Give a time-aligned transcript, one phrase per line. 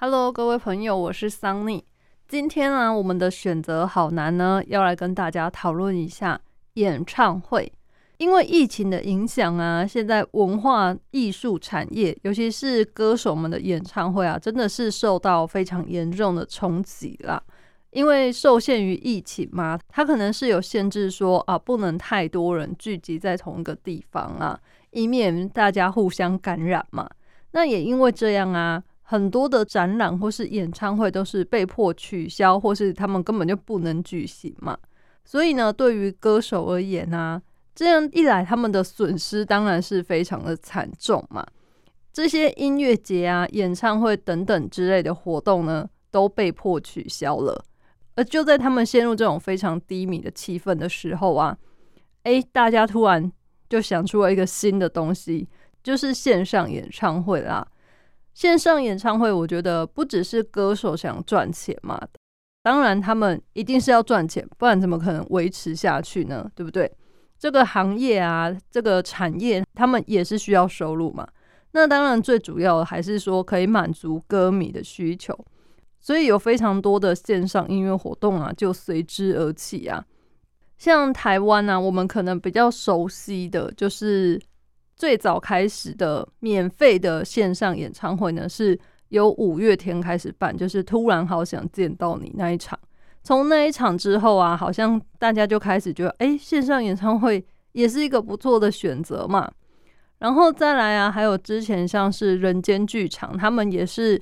[0.00, 1.84] Hello，各位朋友，我是桑尼。
[2.28, 6.40] 今天呢，我们的选择好难呢，要来跟大家讨论一下
[6.74, 7.72] 演唱会。
[8.18, 17.42] 因为疫情的影响啊，现在文化艺术产业，尤其是歌手们的演唱会啊，真的是受到非常严重的冲击啦。
[17.90, 24.60] 因为受限于疫情嘛，它可能是有限制，说啊，不能太多人聚集在同一个地方啊，
[24.92, 27.10] 以免大家互相感染嘛。
[27.50, 28.80] 那也因为这样啊。
[29.10, 34.76] 很多的展览或是演唱会都是被迫取消，或是他们根本就不能举行嘛。
[35.24, 37.40] 所以呢，对于歌手而言呢，
[37.74, 41.42] 这样一来，他们的损失当然是非常的惨重嘛。
[42.12, 47.64] 这些音乐节啊、演唱会等等之类的活动呢，都被迫取消了。
[48.14, 51.56] 而就在他们陷入这种非常低迷的气氛的时候啊，
[52.24, 53.32] 诶，大家突然
[53.70, 55.48] 就想出了一个新的东西，
[55.82, 57.66] 就是线上演唱会啦。
[58.38, 62.00] 线上演唱会，我觉得不只是歌手想赚钱嘛，
[62.62, 66.48] 当然他们一定是要赚钱，不然怎么可能维持下去呢？
[66.54, 66.88] 对不对？
[67.36, 71.26] 这个行业啊，这个产业，他们也是需要收入嘛。
[71.72, 75.36] 那当然最主要的还是说可以满足歌迷的需求，
[75.98, 80.04] 所以有非常多的线上音乐活动啊，就随之而起啊。
[80.76, 84.40] 像台湾呢，我们可能比较熟悉的就是。
[84.98, 88.78] 最早开始的免费的线上演唱会呢，是
[89.10, 92.76] 由五月天开始办，就是突然好想见到你那一场。
[93.22, 99.48] 从那一场之后啊，好像大家就开始觉得，哎，线上演唱会也是一个不错的选择嘛。
[100.18, 104.20] 然后再来啊，还有之前像是人间剧场，他们也是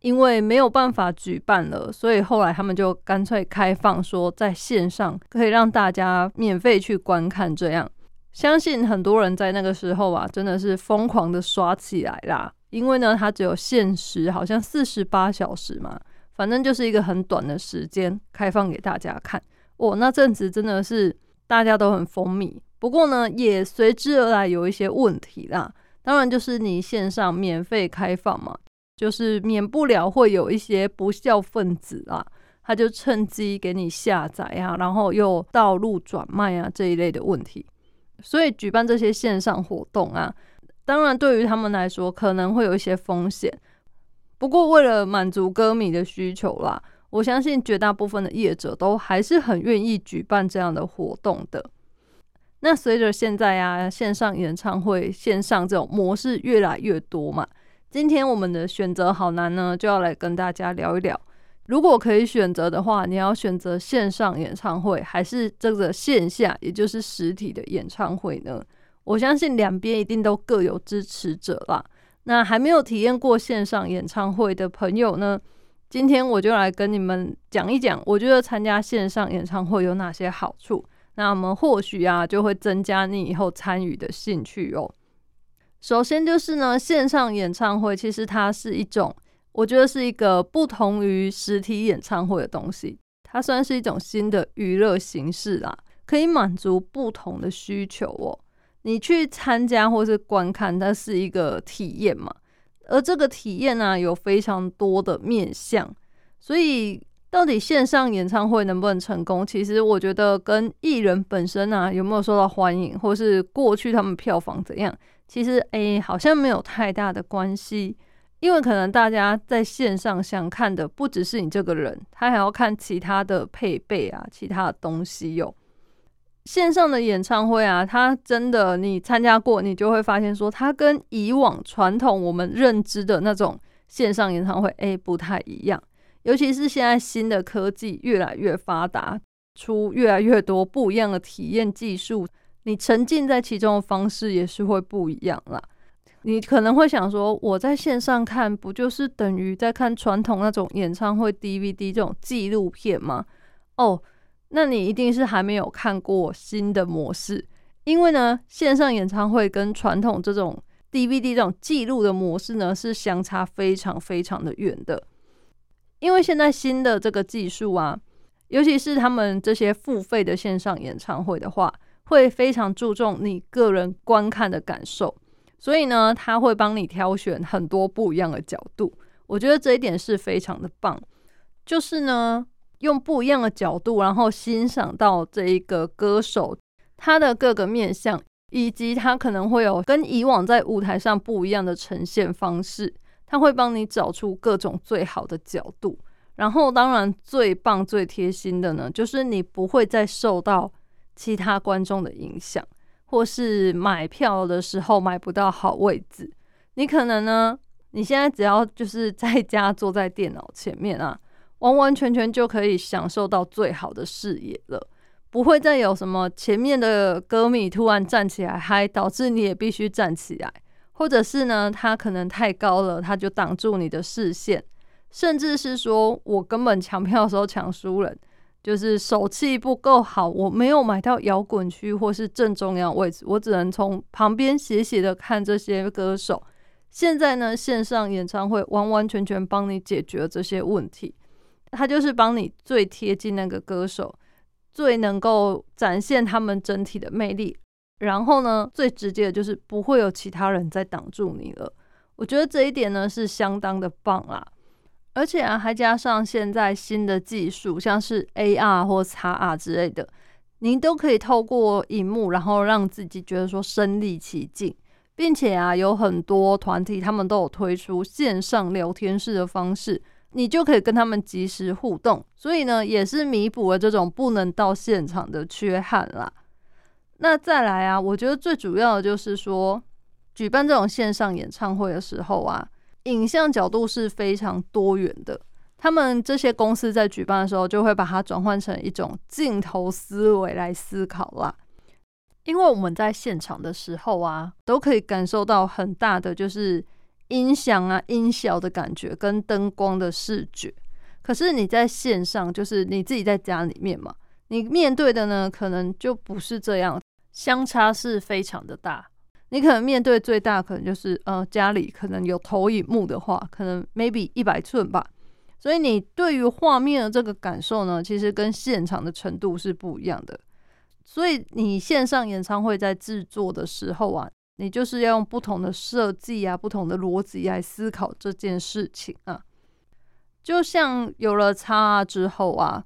[0.00, 7.88] 因为没有办法举办了，所以后来他们就干脆开放说在线上可以让大家免费去观看这样。
[8.36, 12.52] 相信很多人在那个时候啊，真的是疯狂的刷起来啦。
[12.68, 15.98] 因为呢，它只有限时，好像四十八小时嘛，
[16.34, 19.42] 反正就是一个很短的时间开放给大家看。
[19.78, 22.54] 哦，那阵子真的是大家都很风靡。
[22.78, 25.72] 不过呢，也随之而来有一些问题啦。
[26.02, 28.54] 当然，就是你线上免费开放嘛，
[28.98, 32.22] 就是免不了会有一些不孝分子啊，
[32.62, 37.64] 他就趁机给你下载啊，然后又道路转卖啊这一类的问题。
[38.22, 40.34] 所以举办这些线上活动啊，
[40.84, 43.52] 当然对于他们来说可能会有一些风险。
[44.38, 51.64] 不过为了满足歌迷的需求啦，我相信绝大部分的业者都还是很愿意举办这样的活动的。
[52.60, 57.46] 那随着现在啊线上演唱会线上这种模式越来越多嘛，
[57.90, 61.20] 今天我们的选择好难呢，就要来跟大家聊一聊。
[61.66, 68.64] 如果可以选择的话，你要选择线上演唱会还是这个线下，也就是实体的演唱会呢？
[69.02, 71.84] 我相信两边一定都各有支持者啦。
[72.24, 75.40] 那还没有体验过线上演唱会的朋友呢，
[75.90, 80.84] 今天我就来跟你们讲一讲，我觉得参加线上演唱会有哪些好处。
[81.16, 84.88] 那我们或许啊，就会增加你以后参与的兴趣哦。
[85.80, 89.12] 首先就是呢，线上演唱会其实它是一种。
[89.56, 95.74] 我觉得是一个不同于实体演唱会的东西，它算是一种新的娱乐形式啦，
[96.04, 98.38] 可以满足不同的需求哦。
[98.82, 102.30] 你去参加或是观看，它是一个体验嘛，
[102.88, 105.90] 而这个体验呢，有非常多的面向，
[106.38, 114.94] 所以到底线上演唱会能不能成功，其实我觉得跟艺人本身啊有没有受到欢迎，或是过去他们票房怎样，
[115.26, 117.96] 其实诶好像没有太大的关系。
[118.46, 125.52] 因为可能大家在线上想看的不只是你这个人，他还要看其他的配备啊，其他的东西哟。
[126.44, 133.58] 线上的演唱会啊，它真的你参加过，你就会发现说，它跟以往传统我们认知的那种
[133.88, 135.82] 线上演唱会，哎，不太一样。
[136.22, 139.20] 尤其是现在新的科技越来越发达，
[139.58, 142.24] 出越来越多不一样的体验技术，
[142.62, 145.60] 你沉浸在其中的方式也是会不一样啦。
[146.26, 153.24] 你可能会想说，我在线上看不就是等于在看传统那种演唱会 DVD 这种纪录片吗？
[153.76, 154.02] 哦，
[154.48, 157.46] 那你一定是还没有看过新的模式，
[157.84, 165.00] 因为呢，线上演唱会跟传统这种 DVD 这种记录的模式呢，是相差非常非常的远的。
[166.00, 167.96] 因为现在新的这个技术啊，
[168.48, 171.72] 尤其是他们这些付费的线上演唱会的话，
[172.06, 175.14] 会非常注重你个人观看的感受。
[175.58, 178.92] 所以呢，他会帮你挑选很多不一样的角度，
[179.26, 181.00] 我觉得这一点是非常的棒。
[181.64, 182.46] 就是呢，
[182.78, 186.56] 用不一样的角度，然后欣赏到这一个歌手
[186.96, 188.20] 他的各个面相，
[188.50, 192.94] 以及他可能会有跟以往在舞台上不一样的呈现方式。
[193.28, 195.98] 他会帮你找出各种最好的角度。
[196.36, 200.70] 然后，当然最棒、最贴心的呢，就是你不会再受到
[201.16, 202.64] 其他观众的影响，
[203.06, 206.30] 或是买票的时候买不到好位置。
[206.74, 207.58] 你可能呢，
[207.92, 211.18] 你现在只要就是在家坐在电脑前面啊，
[211.60, 214.86] 完完全全就可以享受到最好的视野了，
[215.30, 220.52] 不会再有什么前面的歌迷突然站起来嗨，导致你也必须站起来，
[220.92, 224.62] 或者是呢，他可能太高了，他就挡住你的视线。
[225.10, 228.18] 甚至是说，我根本抢票的时候抢输人，
[228.66, 236.42] 就是手气不够好，我没有买到摇滚区或是正中央位置，我只能从旁边斜斜的看这些歌手。
[236.90, 241.14] 现在呢，线上演唱会完完全全帮你解决了这些问题，
[241.70, 244.12] 它就是帮你最贴近那个歌手，
[244.72, 247.56] 最能够展现他们整体的魅力。
[248.00, 251.72] 然后呢，最直接的就是不会有其他人在挡住你了。
[252.16, 254.44] 我觉得这一点呢是相当的棒啦。
[255.16, 260.06] 而且啊，还加上现在新的技术，像是 AR 或 XR 之类的，
[260.58, 264.76] 您都可以透过荧幕，然后让自己觉得说身临其境，
[265.14, 270.02] 并且啊，有很多团体他们都有推出线上聊天室的方式，
[270.32, 272.22] 你就可以跟他们及时互动。
[272.34, 276.30] 所以呢，也是弥补了这种不能到现场的缺憾啦。
[277.20, 279.82] 那再来啊，我觉得最主要的就是说，
[280.34, 282.68] 举办这种线上演唱会的时候啊。
[283.06, 285.40] 影像角度是非常多元的，
[285.78, 291.54] 他们这些公司在举办的时候，就会把它转换成一种镜头思维来思考啦。
[292.44, 296.84] 因为我们在现场的时候啊，都可以感受到很大的就是
[297.28, 300.72] 音响啊、音效的感觉跟灯光的视觉。
[301.22, 304.14] 可是你在线上，就是你自己在家里面嘛，
[304.48, 307.00] 你面对的呢，可能就不是这样，
[307.32, 309.08] 相差是非常的大。
[309.50, 315.06] 你可能面对最大可能就是呃家里可能有投影幕的话，可能 maybe 一百寸吧，
[315.60, 320.38] 所以你对于画面的这个感受呢，其实跟现场的程度是不一样的。
[321.04, 329.40] 所以你线上演唱会在制作的时候啊，你就是要用不同的设计啊、不同的逻辑来思考这件事情啊。
[330.42, 332.84] 就像有了叉之后啊，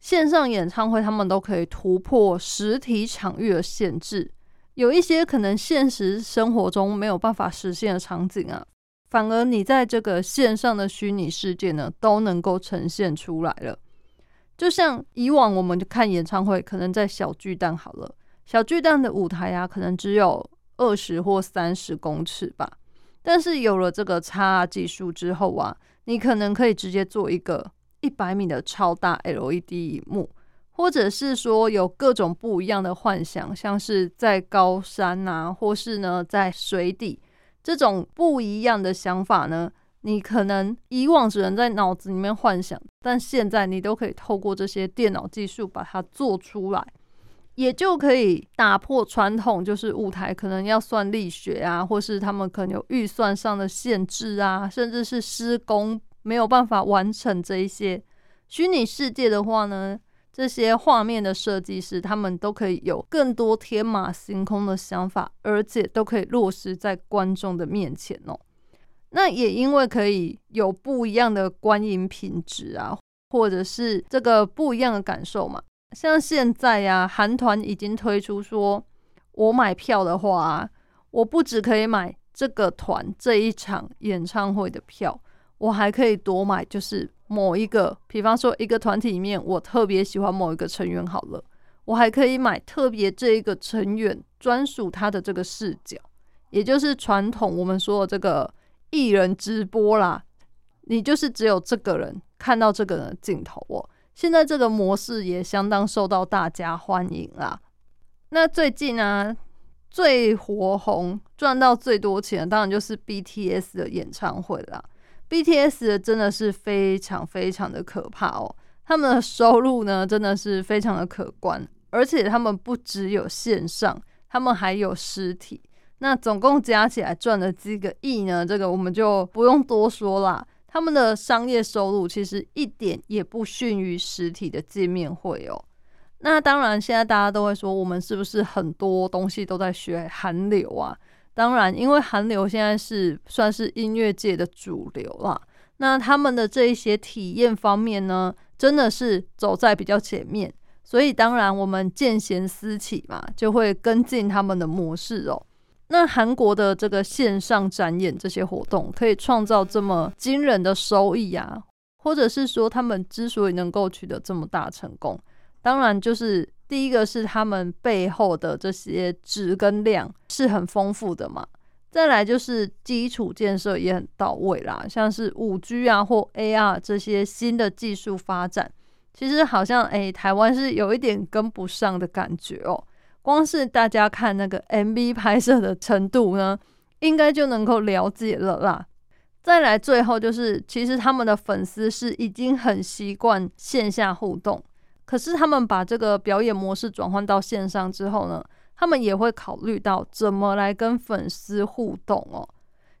[0.00, 4.32] 线上演唱会他们都可以突破实体场域的限制。
[4.76, 8.62] 有一些可能现实生活中没有办法实现的场景啊，
[9.08, 13.78] 反而你在这个线上的虚拟世界呢，都能够呈现出来了。
[14.54, 18.14] 就像以往我们看演唱会，可能在小巨蛋好了，
[18.44, 20.46] 小巨蛋的舞台啊，可能只有
[20.76, 22.70] 二十或三十公尺吧。
[23.22, 25.74] 但是有了这个叉技术之后啊，
[26.04, 30.30] 你可能可以直接做一个一百米的超大 LED 荧幕。
[30.76, 37.18] 或者是说有各种不一样的幻想，像是在高山啊，或是呢在水底，
[37.62, 46.86] 这种不一样的想法呢，你可能以往只能在脑子里面幻想，但现在你都可以透过这些电脑技术把它做出来，
[47.54, 58.04] 也就可以打破传统，就是舞台可能要算力学啊，或是他们可能有预算上的限制啊，甚至是施工没有办法完成这一些
[58.46, 59.98] 虚拟世界的话呢。
[60.36, 68.38] 这些画面的设计师，他们都可以有更多天马行空的想法，而且都可以落实在观众的面前哦。
[69.12, 72.98] 那也因为可以有不一样的观影品质啊，
[73.30, 75.62] 或者是这个不一样的感受嘛。
[75.96, 78.84] 像现在呀，韩团已经推出说，
[79.32, 80.68] 我买票的话，
[81.12, 85.18] 我不只可以买这个团这一场演唱会的票，
[85.56, 87.10] 我还可以多买，就是。
[87.28, 91.42] 某一个，比方说一个团体里面，我特别喜欢某一个成员，好了，
[91.84, 95.96] 我还可以买特别这一个成员专属他的这个视角，
[96.50, 98.52] 也就是传统我们说的这个
[98.90, 100.22] 艺人直播啦。
[100.88, 103.88] 你就是只有这个人看到这个人的镜头哦。
[104.14, 107.60] 现在这个模式也相当受到大家欢迎啦。
[108.30, 109.36] 那最近呢，
[109.90, 114.82] 最火红、赚到最多钱，当然就是 BTS 的演唱会啦。
[115.28, 118.54] BTS 真的是非常非常的可怕哦，
[118.84, 125.60] 他们的收入呢真的是非常的可观，而且他们不只有线上，他们还有实体。
[125.98, 128.44] 那总共加起来赚了几个亿呢？
[128.44, 130.46] 这个我们就不用多说啦。
[130.68, 135.64] 他们的商业收入其实一点也不逊于实体的见面会哦。
[136.18, 140.94] 那当然，现在大家都会说，我们是不是很多东西都在学韩流啊？
[141.36, 145.38] 当然，因为韩流现在是算是音乐界的主流啦，
[145.76, 150.50] 那他们的这一些体验方面呢，真的是走在比较前面，
[150.82, 155.46] 所以当然我们见贤思齐嘛，就会跟进他们的模式哦。
[155.88, 161.62] 那韩国的这个线上展演这些活动，可以创造这么惊人的收益啊，
[161.98, 165.20] 或者是说他们之所以能够取得这么大成功，
[165.60, 171.46] 当然就是第一个是他们背后的这些值跟量是很丰富的嘛，
[171.90, 178.70] 再来就是基础建设也很到位啦，像是五 G 啊或 AR 这些新的技术发展，
[179.14, 182.82] 其实好像诶台湾是有一点跟不上的感觉哦。
[183.22, 186.58] 光是大家看那个 MV 拍摄的程度呢，
[187.00, 188.86] 应该就能够了解了啦。
[189.42, 194.62] 再来，最后就是，其实他们的粉丝是已经很习惯线下互动，
[195.06, 198.44] 可是他们把这个表演模式转换到线上之后呢，
[198.76, 202.46] 他们也会考虑到怎么来跟粉丝互动哦。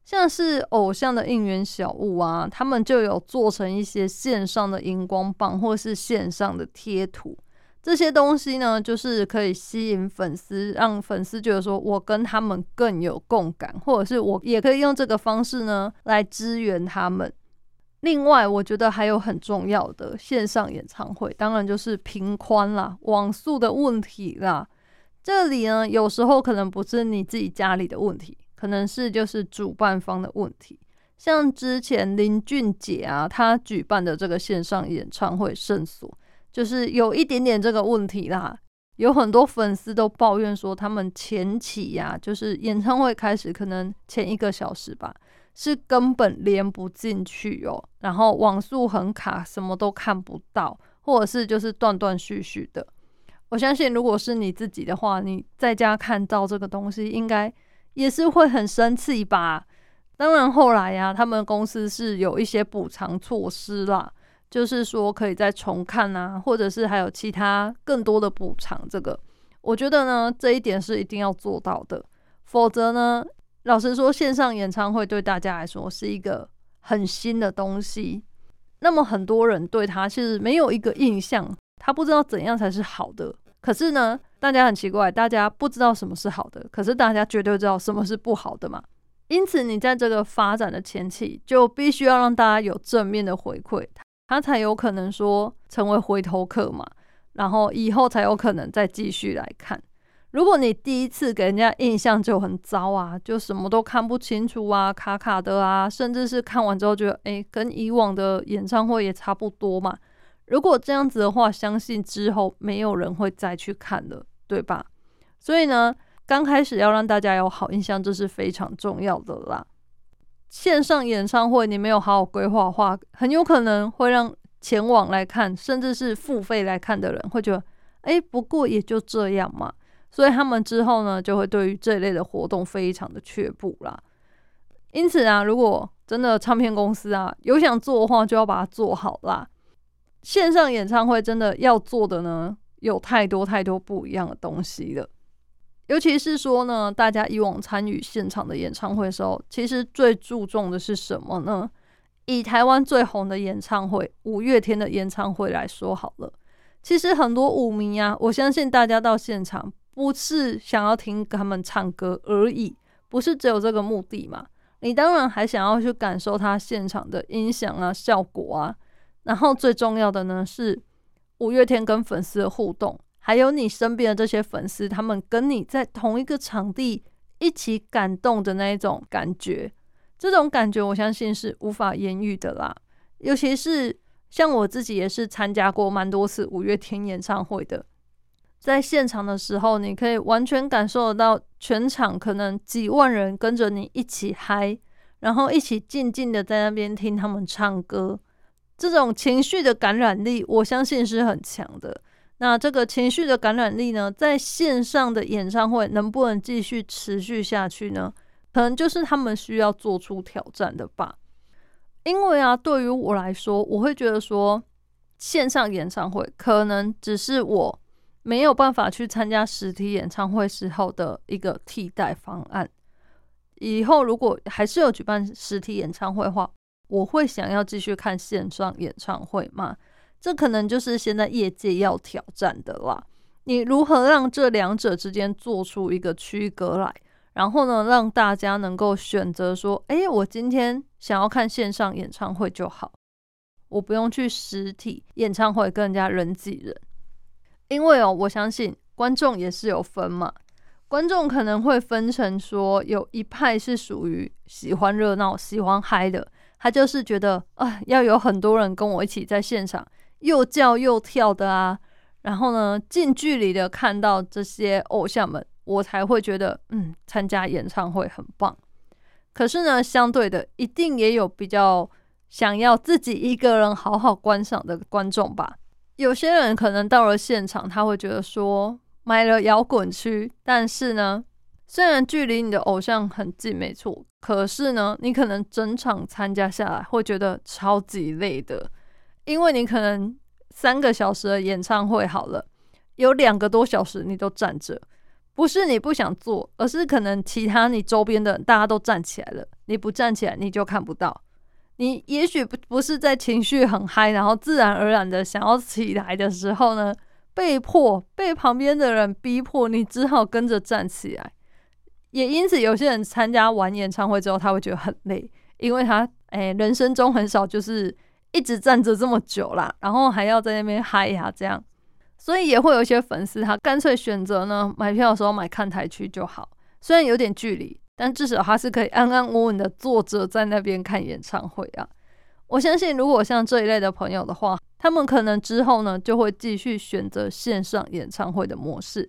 [0.04, 7.36] 像是偶像的应援小物啊，他们就有做成一些线上的荧光棒，或是线上的贴图。
[7.82, 17.32] 这些东西呢，就是可以吸引粉丝，让粉丝觉得说我跟他们更有共感，或者是我也可以用这个方式呢来支援他们。
[18.00, 24.68] 另外，我觉得还有很重要的线上演唱会，当然就是频宽啦、网速的问题啦。
[25.22, 30.78] 这里呢，有时候可能不是你自己家里的问题，可能是就是主办方的问题。
[31.18, 36.12] 像之前林俊杰啊，他举办的这个线上演唱会圣所。
[36.52, 38.58] 就是有一点点这个问题啦，
[38.96, 45.14] 有很多粉丝都抱怨说，他们前期呀，就是演唱会开始可能前一个小时吧，
[45.54, 52.86] 是根本连不进去哦，然后网速很卡，什么都看不到，或者是就是断断续续的。
[53.50, 57.52] 我相信，如果是你自己的话，你在家看到这个东西，应该
[57.94, 59.66] 也是会很生气吧。
[60.16, 64.10] 当然后来呀，他们公司是有一些补偿措施啦。
[64.50, 68.86] 就是说，可以再重看啊，或者是还有其他更多的补偿。
[68.88, 69.18] 这个，
[69.60, 72.04] 我觉得呢，这一点是一定要做到的。
[72.44, 73.24] 否则呢，
[73.64, 76.48] 老实说，线上演唱会对大家来说是一个
[76.80, 78.22] 很新的东西。
[78.80, 83.34] 那么很多人对他其实没有一个印象，他不知道怎样才是好的。
[83.60, 88.80] 可是呢，大家很奇怪，大家不知道什么是好的，可是大家绝对知道什么是不好的嘛。
[89.28, 93.84] 因此，你在这个发展的前期，就必须要让大家有正面的回馈。
[94.28, 96.84] 他才有可能说成为回头客嘛，
[97.34, 99.80] 然后以后才有可能再继续来看。
[100.32, 109.96] 如果你第一次给人家印象就很糟啊，就什么都看不清楚啊，卡卡的啊，甚至是看完之后觉得，诶，跟以往的演唱会也差不多嘛。
[110.46, 114.84] 如果这样子的话，相信之后没有人会再去看了，对吧？
[115.38, 115.94] 所以呢，
[116.26, 119.64] 刚开始要让大家有好印象，这是非常重要的啦。
[120.48, 127.62] 线上演唱会，你没有好好规划的话，很有可能会让前往来看，甚至是付费来看的人会觉得，
[128.02, 129.72] 哎，不过也就这样嘛。
[130.10, 133.98] 所以他们之后呢，就会对于这类的活动非常的却步啦。
[134.92, 139.46] 因此啊，如果真的唱片公司啊有想做的话，就要把它做好啦。
[140.22, 145.06] 线上演唱会真的要做的呢，有太多太多不一样的东西了。
[145.86, 151.70] 尤其是说呢，大家以往参与现场的演唱会的时候，其实最注重的是什么呢？
[152.24, 156.32] 以台湾最红的演唱会五月天的演唱会来说好了，
[156.82, 162.76] 其实很多舞迷啊，我相信大家到现场不是想要听他们唱歌而已，
[163.08, 164.44] 不是只有这个目的嘛？
[164.80, 168.74] 你当然还想要去感受他现场的音响啊、效果啊，
[169.22, 170.76] 然后最重要的呢是
[171.38, 172.98] 五月天跟粉丝的互动。
[173.26, 177.02] 还有你身边的这些粉丝，他们跟你在同一个场地
[177.40, 179.72] 一起感动的那一种感觉，
[180.16, 182.72] 这种感觉我相信是无法言喻的啦。
[183.18, 183.98] 尤其是
[184.30, 187.84] 像我自己也是参加过蛮多次五月天演唱会的，
[188.60, 194.78] 在现场的时候，你可以完全感受得到全场可能几万人跟着你一起嗨，
[195.18, 198.20] 然后一起静静的在那边听他们唱歌，
[198.78, 202.02] 这种情绪的感染力，我相信是很强的。
[202.38, 208.12] 那这个情绪的感染力呢，在线上的演唱会能不能继续持续下去呢？
[208.52, 211.16] 可能就是他们需要做出挑战的吧。
[212.04, 214.62] 因为啊，对于我来说，我会觉得说，
[215.18, 217.80] 线上演唱会可能只是我
[218.22, 222.68] 没有办法去参加实体演唱会时候的一个替代方案。
[223.56, 226.50] 以后如果还是有举办实体演唱会的话，
[226.88, 229.76] 我会想要继续看线上演唱会吗？
[230.20, 233.04] 这可能就是现在业界要挑战的啦。
[233.44, 236.92] 你如何让这两者之间做出一个区隔来，
[237.34, 242.92] 然后呢，让大家能够选择说：“哎，我今天想要看线上演唱会就好，
[243.68, 246.74] 我不用去实体演唱会跟人家人挤人。”
[247.68, 250.32] 因为哦，我相信观众也是有分嘛。
[250.88, 256.26] 观众可能会分成说，有一派是属于喜欢热闹、喜欢嗨的，
[256.58, 259.84] 他就是觉得啊，要有很多人跟我一起在现场，
[260.20, 261.78] 又叫又跳的啊，
[262.22, 268.56] 然后呢，近距离的看到这些偶像们，我才会觉得，嗯，参加演唱会很棒。
[269.32, 271.88] 可是呢，相对的，一定也有比较
[272.28, 275.56] 想要自己一个人好好观赏的观众吧。
[275.96, 278.78] 有些人可能到了现场，他会觉得说。
[279.08, 281.22] 买了摇滚区，但是呢，
[281.68, 288.68] 虽然距离你的偶像很近，没错，可是呢，你可能整场参加下来会觉得超级累的，
[289.26, 290.16] 因为你可能
[290.50, 292.46] 三个小时的演唱会好了，
[292.94, 294.80] 有两个多小时你都站着，
[295.34, 301.22] 不是你不想坐，而是可能其他你周边的大家都站起来了，你不站起来你就看不到，
[301.76, 306.94] 你也许不不是在情绪很嗨，然后自然而然的想要起来的时候呢。
[307.36, 311.32] 被迫被旁边的人逼迫，你只好跟着站起来。
[312.12, 317.94] 也因此，有些人参加完演唱会之后，他会觉得很累，因为他哎，人生中很少就是
[318.36, 321.62] 一直站着这么久啦，然后还要在那边嗨呀这样。
[322.18, 326.48] 所以也会有一些粉丝，他干脆选择呢，买票的时候买看台区就好。
[326.80, 331.88] 虽然有点距离，但至少他是可以安安稳稳的坐着在那边看演唱会啊。
[332.48, 339.08] 我相信，如果像这一类的朋友的话，他们可能之后呢就会继续选择线上演唱会的模式，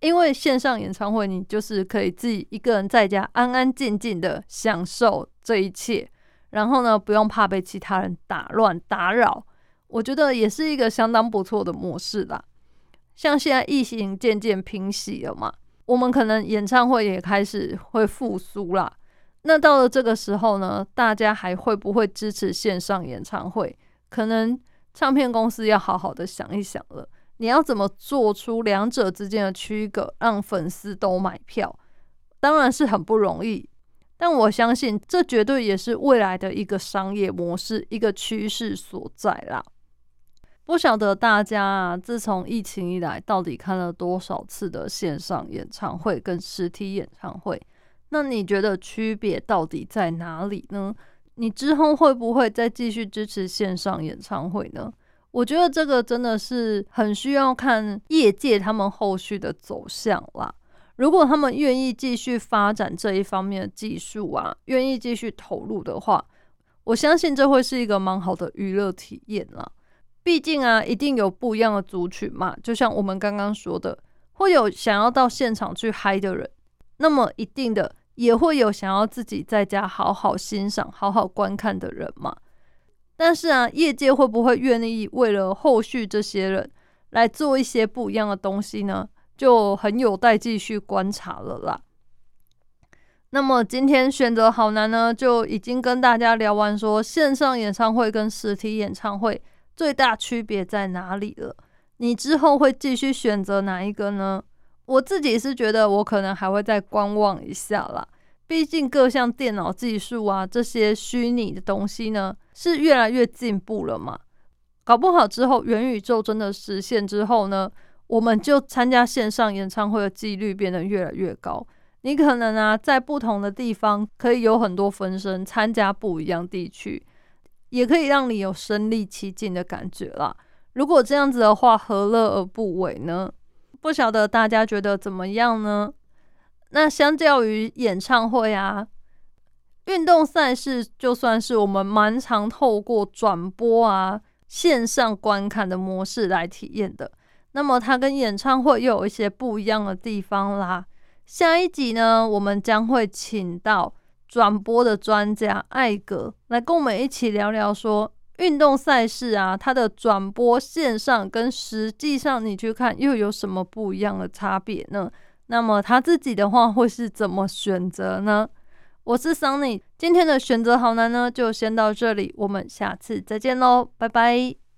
[0.00, 6.08] 因为线上演唱会你就是可以自己一个人在家安安静静的享受这一切，
[6.52, 9.44] 然后呢不用怕被其他人打乱打扰，
[9.88, 12.42] 我觉得也是一个相当不错的模式啦。
[13.14, 15.52] 像现在疫情渐渐平息了嘛，
[15.84, 18.90] 我们可能演唱会也开始会复苏啦。
[19.42, 23.76] 那到了这个时候呢，大家还会不会支持线上演唱会？
[24.08, 24.58] 可能
[24.94, 27.08] 唱片公司要好好的想一想了。
[27.38, 31.76] 你要怎么做出两者之间的区隔，让粉丝都买票？
[32.38, 33.68] 当然是很不容易，
[34.22, 39.60] 但我相信这绝对也是未来的一个商业模式，一个趋势所在啦。
[40.64, 47.60] 不晓得大家啊，自从疫情以来，到底看了多少次的线上演唱会跟实体演唱会？
[48.10, 50.94] 那你觉得区别到底在哪里呢？
[51.34, 54.92] 你之后会不会再继续支持线上演唱会呢？
[55.32, 60.54] 我觉得这个真的是很需要看业界他们后续的走向啦。
[60.96, 66.24] 如果他们愿意继续发展这一方面的技术啊，愿意继续投入的话，
[66.84, 69.70] 我相信这会是一个蛮好的娱乐体验啦。
[70.22, 72.56] 毕竟啊，一定有不一样的族群嘛。
[72.62, 73.98] 就像我们刚刚说的，
[74.34, 76.48] 会有想要到现场去嗨的人，
[76.98, 77.94] 那么一定的。
[78.16, 82.36] 也会有想要自己在家好好欣赏、好好观看的人嘛？
[83.16, 86.70] 但是啊，业界会不会愿意为了后续这些人
[87.10, 89.08] 来做一些不一样的东西呢？
[89.42, 91.80] 就很有待继续观察了啦。
[93.30, 99.42] 那么今天选择好难呢，就已经跟大家聊完说线上演唱会跟实体演唱会
[99.74, 101.56] 最大区别在哪里了。
[101.96, 104.40] 你之后会继续选择哪一个呢？
[104.84, 108.06] 我自己是觉得，我可能还会再观望一下啦。
[108.46, 114.16] 毕竟各项电脑技术啊，这些虚拟的东西呢，是越来越进步了嘛。
[114.84, 117.68] 搞不好之后元宇宙真的实现之后呢，
[118.12, 121.66] 我们就参加线上演唱会的几率变得越来越高。
[122.02, 127.02] 你可能啊，在不同的地方可以有很多分身参加不一样地区，
[127.70, 130.36] 也可以让你有身临其境的感觉啦。
[130.74, 133.32] 如果这样子的话，何乐而不为呢？
[133.80, 135.90] 不晓得大家觉得怎么样呢？
[136.68, 138.86] 那相较于演唱会啊，
[139.86, 147.10] 运动赛事就算是我们蛮常透过转播啊、线上观看的模式来体验的。
[147.52, 150.84] 那么它跟演唱会又有一些不一样的地方啦。
[151.26, 153.92] 下一集呢，我们将会请到
[154.28, 158.12] 转播的专家艾格来跟我们一起聊聊说。
[158.38, 165.08] 运动赛事啊，它的转播线上跟实际上你去看又有什么不一样的差别呢？
[165.46, 168.48] 那么他自己的话会是怎么选择呢？
[169.04, 174.61] 我是 Sunny，今天的选择好难呢，就先到这里，我们下次再见喽，拜拜。